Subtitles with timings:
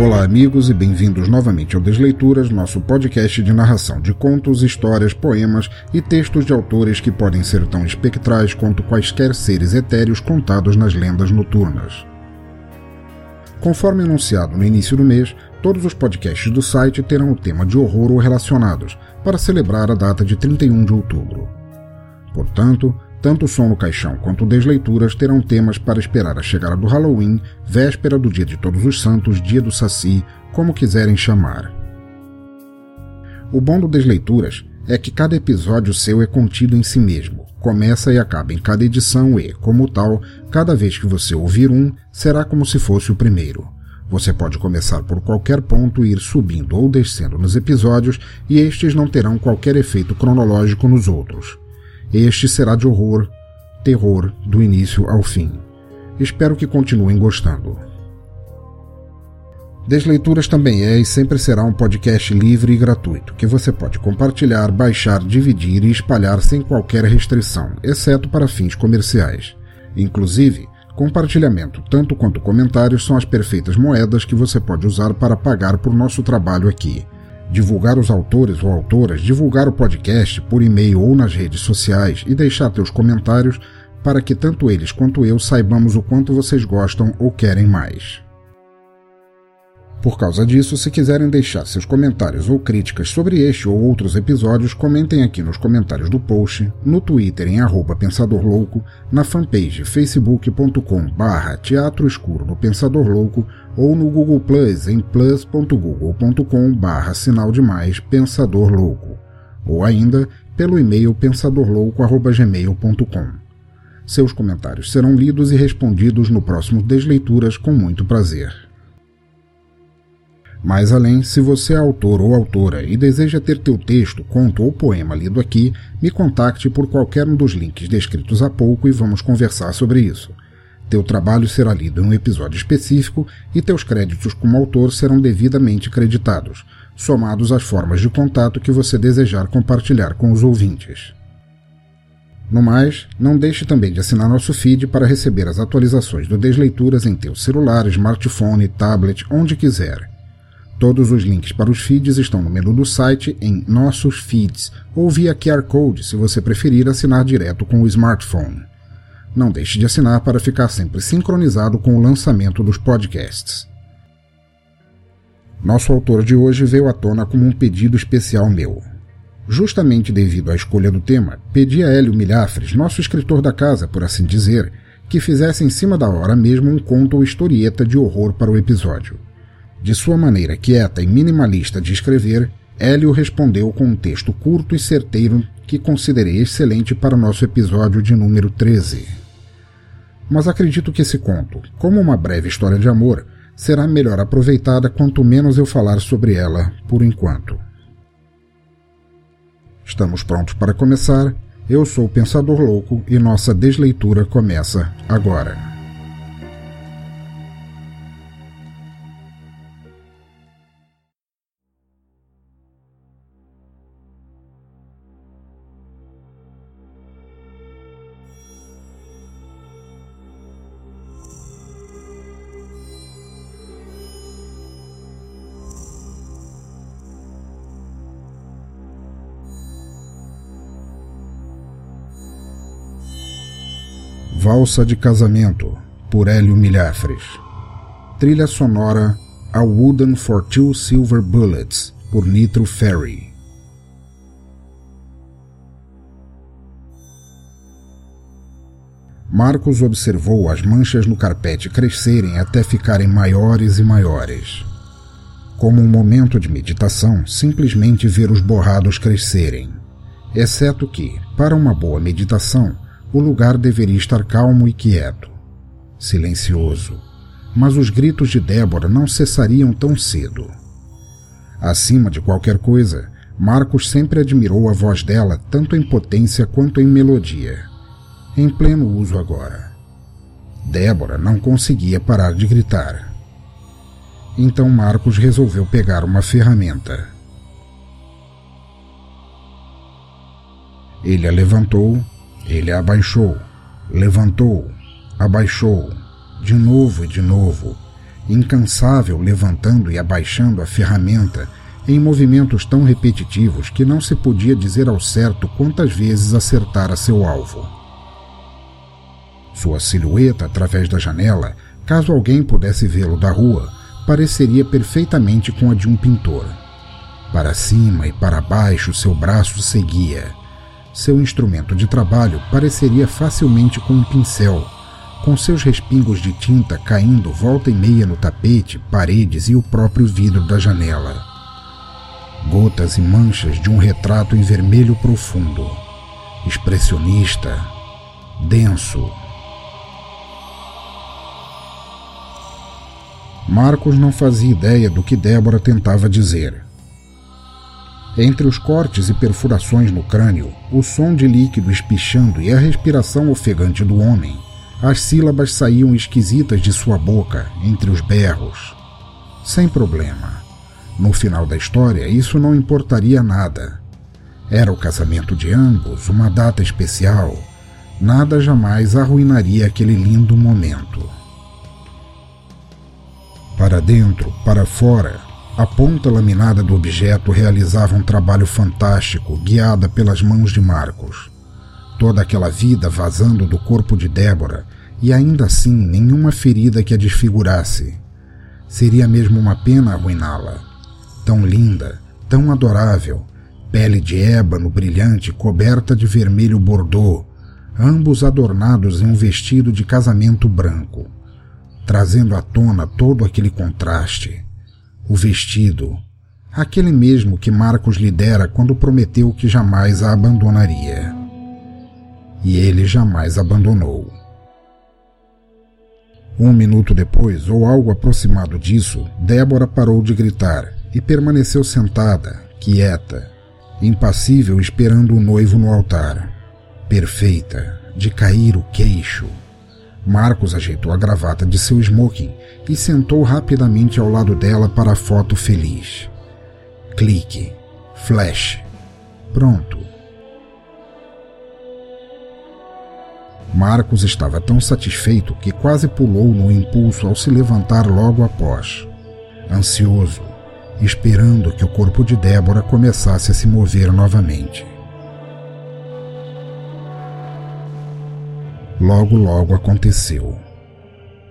[0.00, 5.68] Olá, amigos, e bem-vindos novamente ao Desleituras, nosso podcast de narração de contos, histórias, poemas
[5.92, 10.94] e textos de autores que podem ser tão espectrais quanto quaisquer seres etéreos contados nas
[10.94, 12.06] lendas noturnas.
[13.60, 17.76] Conforme anunciado no início do mês, todos os podcasts do site terão o tema de
[17.76, 21.48] horror ou relacionados, para celebrar a data de 31 de outubro.
[22.32, 26.86] Portanto, tanto o Som no Caixão quanto Desleituras terão temas para esperar a chegada do
[26.86, 31.72] Halloween, véspera do Dia de Todos os Santos, Dia do Saci, como quiserem chamar.
[33.52, 38.12] O bom do Desleituras é que cada episódio seu é contido em si mesmo, começa
[38.12, 42.44] e acaba em cada edição e, como tal, cada vez que você ouvir um, será
[42.44, 43.68] como se fosse o primeiro.
[44.10, 48.94] Você pode começar por qualquer ponto e ir subindo ou descendo nos episódios, e estes
[48.94, 51.58] não terão qualquer efeito cronológico nos outros.
[52.12, 53.28] Este será de horror,
[53.84, 55.52] terror do início ao fim.
[56.18, 57.78] Espero que continuem gostando.
[59.86, 64.70] Desleituras também é e sempre será um podcast livre e gratuito, que você pode compartilhar,
[64.70, 69.54] baixar, dividir e espalhar sem qualquer restrição, exceto para fins comerciais.
[69.96, 75.78] Inclusive, compartilhamento tanto quanto comentários são as perfeitas moedas que você pode usar para pagar
[75.78, 77.06] por nosso trabalho aqui
[77.50, 82.34] divulgar os autores ou autoras, divulgar o podcast por e-mail ou nas redes sociais e
[82.34, 83.58] deixar teus comentários
[84.02, 88.27] para que tanto eles quanto eu saibamos o quanto vocês gostam ou querem mais.
[90.00, 94.72] Por causa disso, se quiserem deixar seus comentários ou críticas sobre este ou outros episódios,
[94.72, 101.10] comentem aqui nos comentários do post, no Twitter em arroba Pensador Louco, na fanpage facebook.com
[101.10, 103.44] barra Teatro Escuro do Pensador Louco
[103.76, 109.18] ou no Google Plus em plus.google.com barra sinal de mais Pensador Louco,
[109.66, 113.48] ou ainda pelo e-mail pensadorlouco.gmail.com.
[114.06, 118.67] Seus comentários serão lidos e respondidos no próximo Desleituras com muito prazer.
[120.62, 124.72] Mais além, se você é autor ou autora e deseja ter teu texto, conto ou
[124.72, 129.22] poema lido aqui, me contacte por qualquer um dos links descritos há pouco e vamos
[129.22, 130.32] conversar sobre isso.
[130.90, 135.90] Teu trabalho será lido em um episódio específico e teus créditos como autor serão devidamente
[135.90, 136.64] creditados,
[136.96, 141.14] somados às formas de contato que você desejar compartilhar com os ouvintes.
[142.50, 147.04] No mais, não deixe também de assinar nosso feed para receber as atualizações do Desleituras
[147.04, 150.17] em teu celular, smartphone, tablet, onde quiser.
[150.78, 155.10] Todos os links para os feeds estão no menu do site em Nossos Feeds ou
[155.10, 158.62] via QR Code se você preferir assinar direto com o smartphone.
[159.34, 163.66] Não deixe de assinar para ficar sempre sincronizado com o lançamento dos podcasts.
[165.62, 168.80] Nosso autor de hoje veio à tona como um pedido especial meu.
[169.48, 174.04] Justamente devido à escolha do tema, pedi a Hélio Milhafres, nosso escritor da casa, por
[174.04, 174.72] assim dizer,
[175.08, 178.56] que fizesse em cima da hora mesmo um conto ou historieta de horror para o
[178.56, 179.18] episódio.
[179.82, 184.78] De sua maneira quieta e minimalista de escrever, Hélio respondeu com um texto curto e
[184.78, 189.06] certeiro que considerei excelente para o nosso episódio de número 13.
[190.30, 193.26] Mas acredito que esse conto, como uma breve história de amor,
[193.56, 197.58] será melhor aproveitada quanto menos eu falar sobre ela por enquanto.
[199.84, 201.34] Estamos prontos para começar.
[201.68, 205.67] Eu sou o Pensador Louco e nossa desleitura começa agora.
[234.40, 235.76] Valsa de Casamento,
[236.08, 237.24] por Hélio Milhafres.
[238.20, 239.18] Trilha sonora
[239.52, 243.34] A Wooden for Two Silver Bullets, por Nitro Ferry.
[249.28, 254.64] Marcos observou as manchas no carpete crescerem até ficarem maiores e maiores.
[255.56, 259.68] Como um momento de meditação, simplesmente ver os borrados crescerem.
[260.32, 262.76] Exceto que, para uma boa meditação,
[263.12, 265.30] o lugar deveria estar calmo e quieto.
[265.98, 267.00] Silencioso.
[267.56, 270.50] Mas os gritos de Débora não cessariam tão cedo.
[271.60, 276.86] Acima de qualquer coisa, Marcos sempre admirou a voz dela tanto em potência quanto em
[276.86, 277.68] melodia
[278.40, 279.72] em pleno uso agora.
[280.64, 283.12] Débora não conseguia parar de gritar.
[284.36, 287.08] Então Marcos resolveu pegar uma ferramenta.
[291.02, 292.00] Ele a levantou,
[292.48, 293.36] ele abaixou,
[293.90, 294.70] levantou,
[295.18, 295.92] abaixou,
[296.42, 297.76] de novo e de novo,
[298.28, 301.48] incansável levantando e abaixando a ferramenta
[301.86, 307.24] em movimentos tão repetitivos que não se podia dizer ao certo quantas vezes acertara seu
[307.24, 307.66] alvo.
[309.54, 311.56] Sua silhueta através da janela,
[311.86, 313.72] caso alguém pudesse vê-lo da rua,
[314.06, 316.46] pareceria perfeitamente com a de um pintor.
[317.32, 320.37] Para cima e para baixo seu braço seguia.
[320.98, 324.66] Seu instrumento de trabalho pareceria facilmente com um pincel,
[325.24, 330.08] com seus respingos de tinta caindo volta e meia no tapete, paredes e o próprio
[330.08, 331.22] vidro da janela.
[332.50, 335.70] Gotas e manchas de um retrato em vermelho profundo,
[336.44, 337.64] expressionista,
[338.48, 339.08] denso,
[343.48, 346.67] Marcos não fazia ideia do que Débora tentava dizer.
[348.18, 353.30] Entre os cortes e perfurações no crânio, o som de líquido espichando e a respiração
[353.30, 354.36] ofegante do homem,
[354.82, 358.74] as sílabas saíam esquisitas de sua boca entre os berros.
[359.44, 360.42] Sem problema.
[360.98, 363.80] No final da história, isso não importaria nada.
[364.50, 367.38] Era o casamento de ambos, uma data especial.
[368.00, 371.08] Nada jamais arruinaria aquele lindo momento.
[373.56, 375.27] Para dentro, para fora,
[375.58, 381.28] a ponta laminada do objeto realizava um trabalho fantástico, guiada pelas mãos de Marcos.
[381.98, 384.64] Toda aquela vida vazando do corpo de Débora,
[385.02, 387.98] e ainda assim nenhuma ferida que a desfigurasse.
[388.68, 390.60] Seria mesmo uma pena arruiná-la.
[391.24, 393.26] Tão linda, tão adorável,
[393.72, 397.24] pele de ébano brilhante coberta de vermelho bordô,
[397.76, 401.18] ambos adornados em um vestido de casamento branco
[401.88, 404.44] trazendo à tona todo aquele contraste.
[405.08, 405.96] O vestido,
[406.52, 411.14] aquele mesmo que Marcos lhe dera quando prometeu que jamais a abandonaria.
[412.44, 414.12] E ele jamais abandonou.
[416.38, 423.30] Um minuto depois, ou algo aproximado disso, Débora parou de gritar e permaneceu sentada, quieta,
[423.80, 426.30] impassível, esperando o noivo no altar.
[426.88, 429.26] Perfeita, de cair o queixo.
[430.08, 432.32] Marcos ajeitou a gravata de seu smoking
[432.66, 436.08] e sentou rapidamente ao lado dela para a foto feliz.
[436.96, 437.52] Clique.
[437.94, 438.58] Flash.
[439.34, 439.76] Pronto.
[443.52, 448.88] Marcos estava tão satisfeito que quase pulou no impulso ao se levantar logo após.
[449.50, 450.22] Ansioso,
[450.80, 454.64] esperando que o corpo de Débora começasse a se mover novamente.
[458.80, 460.38] Logo, logo aconteceu.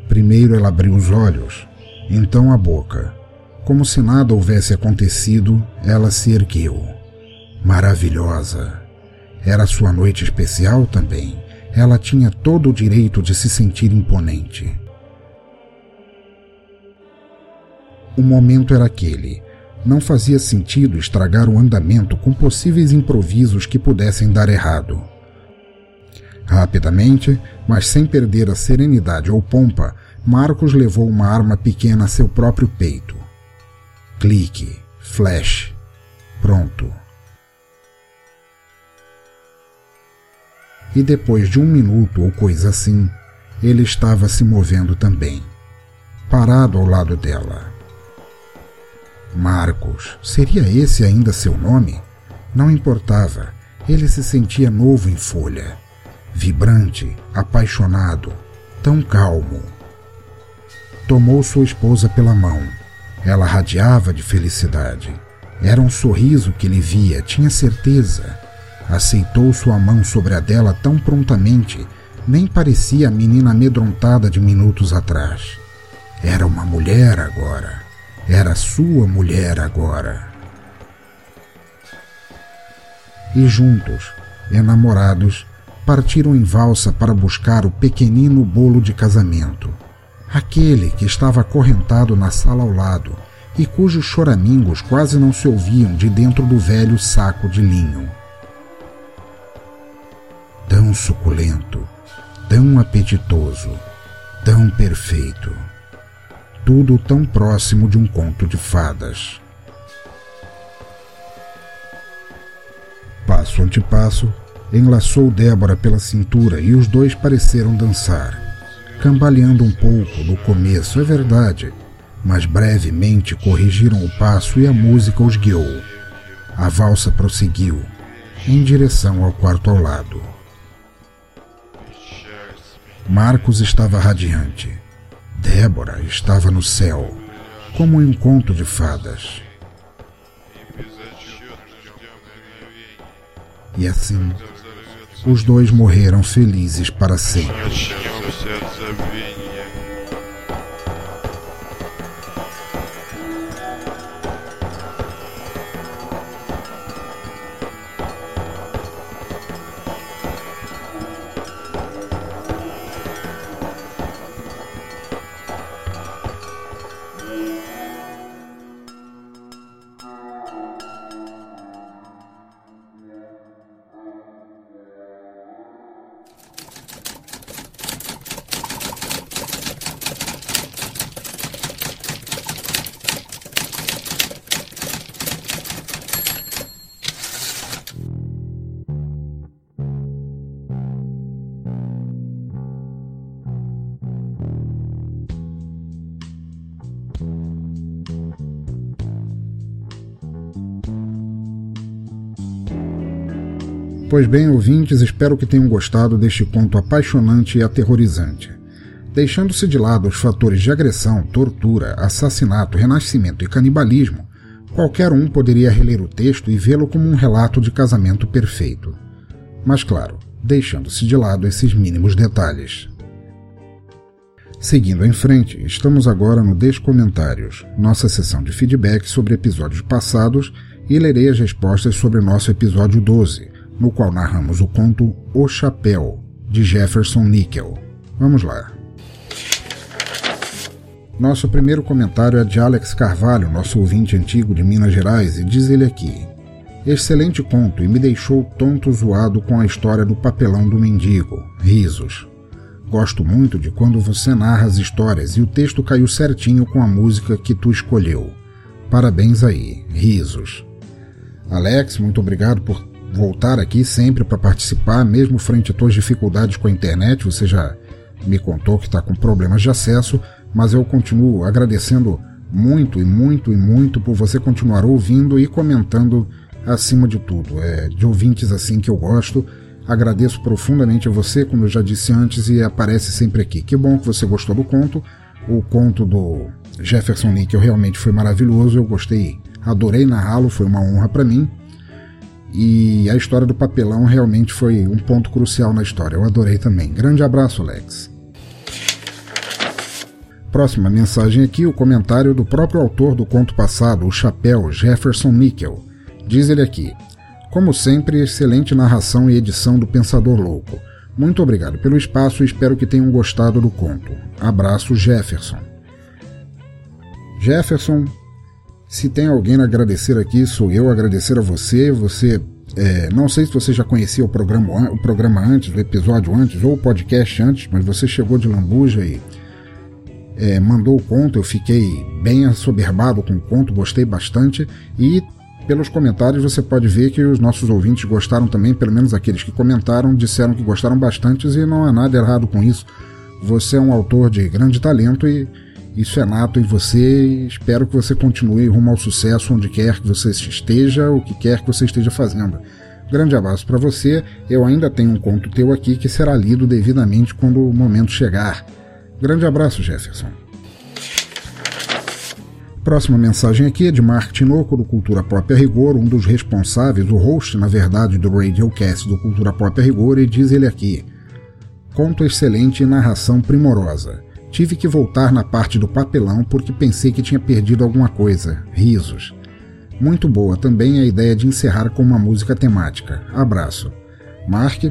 [0.07, 1.67] Primeiro ela abriu os olhos,
[2.09, 3.13] então a boca.
[3.63, 6.85] Como se nada houvesse acontecido, ela se ergueu.
[7.63, 8.81] Maravilhosa.
[9.45, 11.37] Era sua noite especial também.
[11.73, 14.77] Ela tinha todo o direito de se sentir imponente.
[18.17, 19.43] O momento era aquele.
[19.85, 25.01] Não fazia sentido estragar o andamento com possíveis improvisos que pudessem dar errado.
[26.47, 29.93] Rapidamente, mas sem perder a serenidade ou pompa,
[30.25, 33.15] Marcos levou uma arma pequena a seu próprio peito.
[34.17, 35.75] Clique, flash,
[36.41, 36.91] pronto.
[40.95, 43.11] E depois de um minuto ou coisa assim,
[43.61, 45.43] ele estava se movendo também,
[46.29, 47.73] parado ao lado dela.
[49.35, 52.01] Marcos, seria esse ainda seu nome?
[52.55, 53.53] Não importava,
[53.87, 55.77] ele se sentia novo em folha
[56.37, 58.31] vibrante, apaixonado,
[58.83, 59.59] tão calmo.
[61.07, 62.61] Tomou sua esposa pela mão.
[63.25, 65.19] Ela radiava de felicidade.
[65.63, 68.37] Era um sorriso que ele via, tinha certeza.
[68.87, 71.87] Aceitou sua mão sobre a dela tão prontamente,
[72.27, 75.57] nem parecia a menina amedrontada de minutos atrás.
[76.23, 77.81] Era uma mulher agora.
[78.29, 80.37] Era sua mulher agora.
[83.35, 84.11] e juntos,
[84.51, 85.45] enamorados,
[85.87, 89.73] partiram em valsa para buscar o pequenino bolo de casamento.
[90.29, 93.15] Aquele que estava acorrentado na sala ao lado
[93.57, 98.11] e cujos choramingos quase não se ouviam de dentro do velho saco de linho.
[100.67, 101.87] Tão suculento,
[102.49, 103.69] tão apetitoso,
[104.43, 105.55] tão perfeito.
[106.65, 109.39] Tudo tão próximo de um conto de fadas.
[113.25, 114.33] Passo ante passo,
[114.71, 118.41] enlaçou Débora pela cintura e os dois pareceram dançar.
[119.01, 121.73] Cambaleando um pouco no começo, é verdade,
[122.23, 125.81] mas brevemente corrigiram o passo e a música os guiou.
[126.55, 127.81] A valsa prosseguiu,
[128.47, 130.21] em direção ao quarto ao lado.
[133.07, 134.77] Marcos estava radiante.
[135.37, 137.15] Débora estava no céu,
[137.77, 139.41] como um conto de fadas.
[143.77, 144.33] E assim,
[145.25, 147.53] os dois morreram felizes para sempre.
[204.09, 208.49] Pois bem, ouvintes, espero que tenham gostado deste conto apaixonante e aterrorizante.
[209.13, 214.25] Deixando-se de lado os fatores de agressão, tortura, assassinato, renascimento e canibalismo,
[214.73, 218.95] qualquer um poderia reler o texto e vê-lo como um relato de casamento perfeito.
[219.65, 222.87] Mas, claro, deixando-se de lado esses mínimos detalhes.
[224.57, 230.53] Seguindo em frente, estamos agora no Descomentários, nossa sessão de feedback sobre episódios passados,
[230.89, 236.23] e lerei as respostas sobre nosso episódio 12, no qual narramos o conto O Chapéu,
[236.49, 237.77] de Jefferson Nickel.
[238.19, 238.71] Vamos lá.
[241.19, 245.69] Nosso primeiro comentário é de Alex Carvalho, nosso ouvinte antigo de Minas Gerais, e diz
[245.69, 246.27] ele aqui:
[246.85, 251.43] Excelente conto e me deixou tonto zoado com a história do papelão do mendigo.
[251.59, 252.27] Risos.
[252.89, 256.87] Gosto muito de quando você narra as histórias e o texto caiu certinho com a
[256.87, 258.31] música que tu escolheu.
[258.89, 259.85] Parabéns aí.
[259.89, 260.65] Risos.
[261.49, 266.67] Alex, muito obrigado por voltar aqui sempre para participar, mesmo frente a tuas dificuldades com
[266.67, 267.25] a internet.
[267.25, 267.75] Você já
[268.25, 270.21] me contou que está com problemas de acesso,
[270.53, 272.21] mas eu continuo agradecendo
[272.51, 276.27] muito e muito e muito por você continuar ouvindo e comentando
[276.65, 277.59] acima de tudo.
[277.61, 279.45] É de ouvintes assim que eu gosto.
[279.87, 283.61] Agradeço profundamente a você, como eu já disse antes, e aparece sempre aqui.
[283.61, 285.03] Que bom que você gostou do conto.
[285.47, 286.47] O conto do
[286.79, 288.77] Jefferson Nickel realmente foi maravilhoso.
[288.77, 291.49] Eu gostei, adorei narrá-lo, foi uma honra para mim.
[292.53, 296.15] E a história do papelão realmente foi um ponto crucial na história.
[296.15, 296.91] Eu adorei também.
[296.91, 298.09] Grande abraço, Alex.
[300.51, 305.83] Próxima mensagem aqui, o comentário do próprio autor do conto passado, O Chapéu, Jefferson Nickel.
[306.25, 306.93] Diz ele aqui:
[307.51, 310.79] Como sempre, excelente narração e edição do Pensador Louco.
[311.17, 314.13] Muito obrigado pelo espaço e espero que tenham gostado do conto.
[314.39, 315.57] Abraço, Jefferson.
[317.39, 318.05] Jefferson,
[318.87, 321.91] se tem alguém a agradecer aqui, sou eu agradecer a você.
[321.91, 322.41] Você,
[322.75, 326.63] é, não sei se você já conhecia o programa, o programa antes, o episódio antes,
[326.63, 329.19] ou o podcast antes, mas você chegou de Lambuja e
[330.37, 331.37] é, mandou o conto.
[331.37, 331.85] Eu fiquei
[332.23, 334.65] bem assoberbado com o conto, gostei bastante.
[334.97, 335.21] E
[335.67, 339.51] pelos comentários você pode ver que os nossos ouvintes gostaram também, pelo menos aqueles que
[339.51, 342.85] comentaram, disseram que gostaram bastante e não há nada errado com isso.
[343.43, 345.45] Você é um autor de grande talento e
[345.97, 347.47] isso é nato em você.
[347.47, 351.61] Espero que você continue rumo ao sucesso onde quer que você esteja, o que quer
[351.61, 352.59] que você esteja fazendo.
[353.11, 354.23] Grande abraço para você.
[354.47, 358.63] Eu ainda tenho um conto teu aqui que será lido devidamente quando o momento chegar.
[359.19, 360.27] Grande abraço, Jefferson.
[362.83, 367.09] Próxima mensagem aqui é de Mark Tinoco, do Cultura Pop a Rigor, um dos responsáveis,
[367.09, 371.03] o host, na verdade, do Radiocast do Cultura Pop a Rigor, e diz ele aqui:
[371.93, 374.26] Conto excelente e narração primorosa.
[374.51, 378.63] Tive que voltar na parte do papelão porque pensei que tinha perdido alguma coisa.
[378.71, 379.35] Risos.
[379.99, 383.23] Muito boa também a ideia de encerrar com uma música temática.
[383.33, 383.91] Abraço.
[384.47, 384.83] Mark.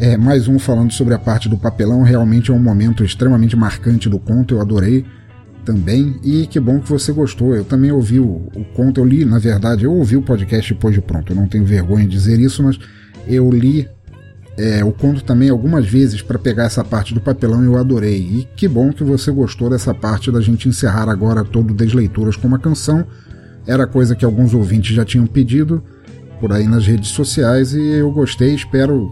[0.00, 2.02] É, mais um falando sobre a parte do papelão.
[2.02, 4.54] Realmente é um momento extremamente marcante do conto.
[4.54, 5.04] Eu adorei
[5.64, 6.18] também.
[6.22, 7.54] E que bom que você gostou.
[7.54, 9.00] Eu também ouvi o, o conto.
[9.00, 11.32] Eu li, na verdade, eu ouvi o podcast depois de pronto.
[11.32, 12.78] Eu não tenho vergonha de dizer isso, mas
[13.26, 13.88] eu li
[14.56, 18.18] é, o conto também algumas vezes para pegar essa parte do papelão e eu adorei.
[18.18, 22.48] E que bom que você gostou dessa parte da gente encerrar agora todo Desleituras com
[22.48, 23.06] uma canção.
[23.66, 25.82] Era coisa que alguns ouvintes já tinham pedido
[26.40, 29.08] por aí nas redes sociais e eu gostei, espero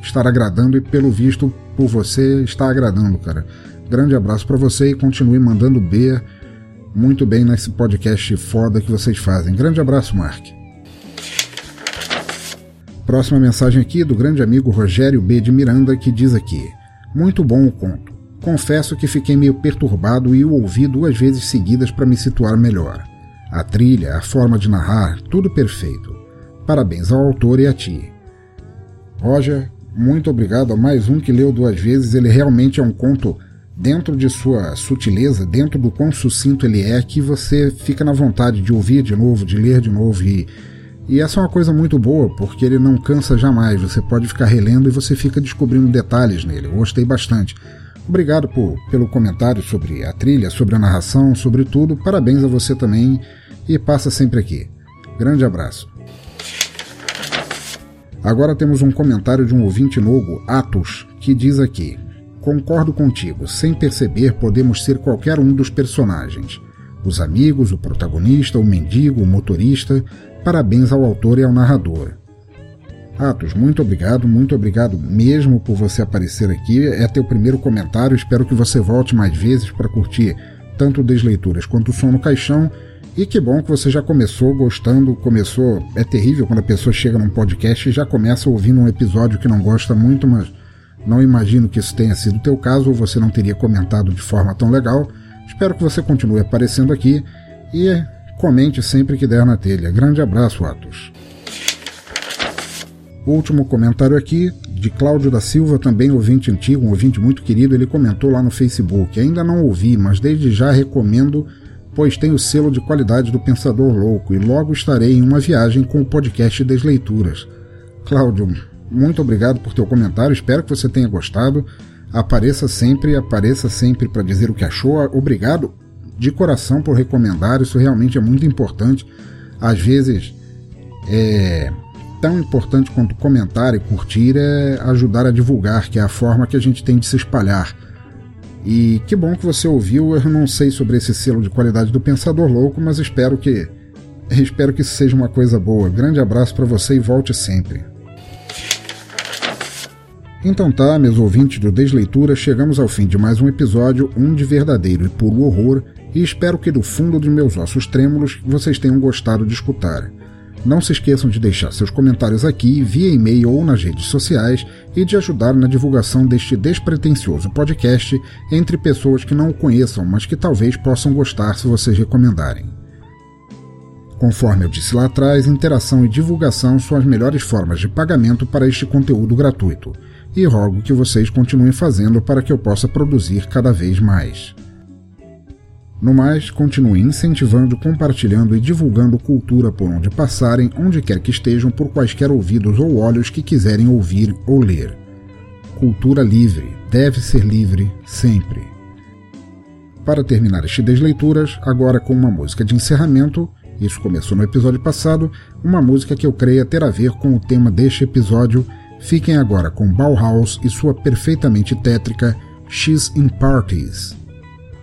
[0.00, 3.44] estar agradando e pelo visto por você está agradando, cara.
[3.90, 6.20] Grande abraço para você e continue mandando B
[6.94, 9.54] muito bem nesse podcast foda que vocês fazem.
[9.54, 10.61] Grande abraço, Mark.
[13.06, 15.40] Próxima mensagem aqui do grande amigo Rogério B.
[15.40, 16.70] de Miranda, que diz aqui:
[17.14, 18.12] Muito bom o conto.
[18.40, 23.02] Confesso que fiquei meio perturbado e o ouvi duas vezes seguidas para me situar melhor.
[23.50, 26.14] A trilha, a forma de narrar, tudo perfeito.
[26.66, 28.10] Parabéns ao autor e a ti.
[29.20, 32.14] Roger, muito obrigado a mais um que leu duas vezes.
[32.14, 33.36] Ele realmente é um conto
[33.76, 38.62] dentro de sua sutileza, dentro do quão sucinto ele é, que você fica na vontade
[38.62, 40.46] de ouvir de novo, de ler de novo e
[41.08, 43.80] e essa é uma coisa muito boa, porque ele não cansa jamais.
[43.80, 46.66] Você pode ficar relendo e você fica descobrindo detalhes nele.
[46.66, 47.54] Eu gostei bastante.
[48.08, 51.96] Obrigado por, pelo comentário sobre a trilha, sobre a narração, sobre tudo.
[51.96, 53.20] Parabéns a você também
[53.68, 54.68] e passa sempre aqui.
[55.18, 55.88] Grande abraço.
[58.22, 61.98] Agora temos um comentário de um ouvinte novo, Atos, que diz aqui:
[62.40, 66.60] Concordo contigo, sem perceber podemos ser qualquer um dos personagens.
[67.04, 70.04] Os amigos, o protagonista, o mendigo, o motorista,
[70.44, 72.12] Parabéns ao autor e ao narrador.
[73.18, 76.86] Atos, muito obrigado, muito obrigado mesmo por você aparecer aqui.
[76.86, 80.34] É teu primeiro comentário, espero que você volte mais vezes para curtir
[80.76, 82.70] tanto Desleituras quanto o Som no Caixão.
[83.16, 85.86] E que bom que você já começou gostando, começou.
[85.94, 89.46] É terrível quando a pessoa chega num podcast e já começa ouvindo um episódio que
[89.46, 90.50] não gosta muito, mas
[91.06, 94.22] não imagino que isso tenha sido o teu caso ou você não teria comentado de
[94.22, 95.06] forma tão legal.
[95.46, 97.22] Espero que você continue aparecendo aqui
[97.74, 98.02] e
[98.42, 99.88] Comente sempre que der na telha.
[99.92, 101.12] Grande abraço, Atos.
[103.24, 107.86] Último comentário aqui, de Cláudio da Silva, também ouvinte antigo, um ouvinte muito querido, ele
[107.86, 109.20] comentou lá no Facebook.
[109.20, 111.46] Ainda não ouvi, mas desde já recomendo,
[111.94, 115.84] pois tem o selo de qualidade do Pensador Louco e logo estarei em uma viagem
[115.84, 117.46] com o podcast das leituras.
[118.04, 118.52] Cláudio,
[118.90, 121.64] muito obrigado por teu comentário, espero que você tenha gostado.
[122.12, 124.98] Apareça sempre, apareça sempre para dizer o que achou.
[125.16, 125.72] Obrigado
[126.22, 129.04] de coração por recomendar, isso realmente é muito importante.
[129.60, 130.32] Às vezes
[131.08, 131.72] é
[132.20, 136.56] tão importante quanto comentar e curtir é ajudar a divulgar, que é a forma que
[136.56, 137.76] a gente tem de se espalhar.
[138.64, 140.14] E que bom que você ouviu.
[140.14, 143.68] Eu não sei sobre esse selo de qualidade do Pensador Louco, mas espero que
[144.30, 145.88] espero que isso seja uma coisa boa.
[145.88, 147.84] Grande abraço para você e volte sempre.
[150.44, 154.44] Então tá, meus ouvintes do Desleitura, chegamos ao fim de mais um episódio, um de
[154.44, 155.82] verdadeiro e puro horror,
[156.14, 160.10] e espero que do fundo dos meus ossos trêmulos vocês tenham gostado de escutar.
[160.64, 165.04] Não se esqueçam de deixar seus comentários aqui, via e-mail ou nas redes sociais e
[165.04, 168.20] de ajudar na divulgação deste despretensioso podcast
[168.50, 172.82] entre pessoas que não o conheçam, mas que talvez possam gostar se vocês recomendarem.
[174.20, 178.68] Conforme eu disse lá atrás, interação e divulgação são as melhores formas de pagamento para
[178.68, 179.92] este conteúdo gratuito,
[180.36, 184.54] e rogo que vocês continuem fazendo para que eu possa produzir cada vez mais.
[186.02, 191.70] No mais, continue incentivando, compartilhando e divulgando cultura por onde passarem, onde quer que estejam,
[191.70, 194.98] por quaisquer ouvidos ou olhos que quiserem ouvir ou ler.
[195.78, 198.62] Cultura livre deve ser livre sempre.
[200.04, 203.48] Para terminar este Desleituras, agora com uma música de encerramento,
[203.80, 205.30] isso começou no episódio passado,
[205.62, 208.66] uma música que eu creia ter a ver com o tema deste episódio.
[208.98, 212.36] Fiquem agora com Bauhaus e sua perfeitamente tétrica
[212.68, 214.21] She's in Parties.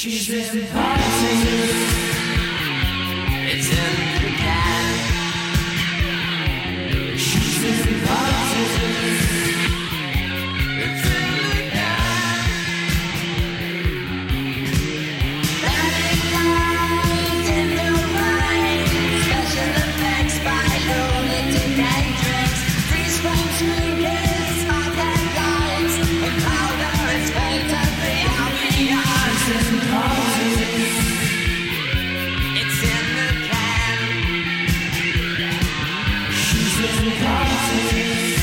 [0.00, 1.42] She's been partying.
[3.50, 4.94] It's in the can.
[7.18, 9.47] She's been partying.
[37.28, 38.37] Thank you.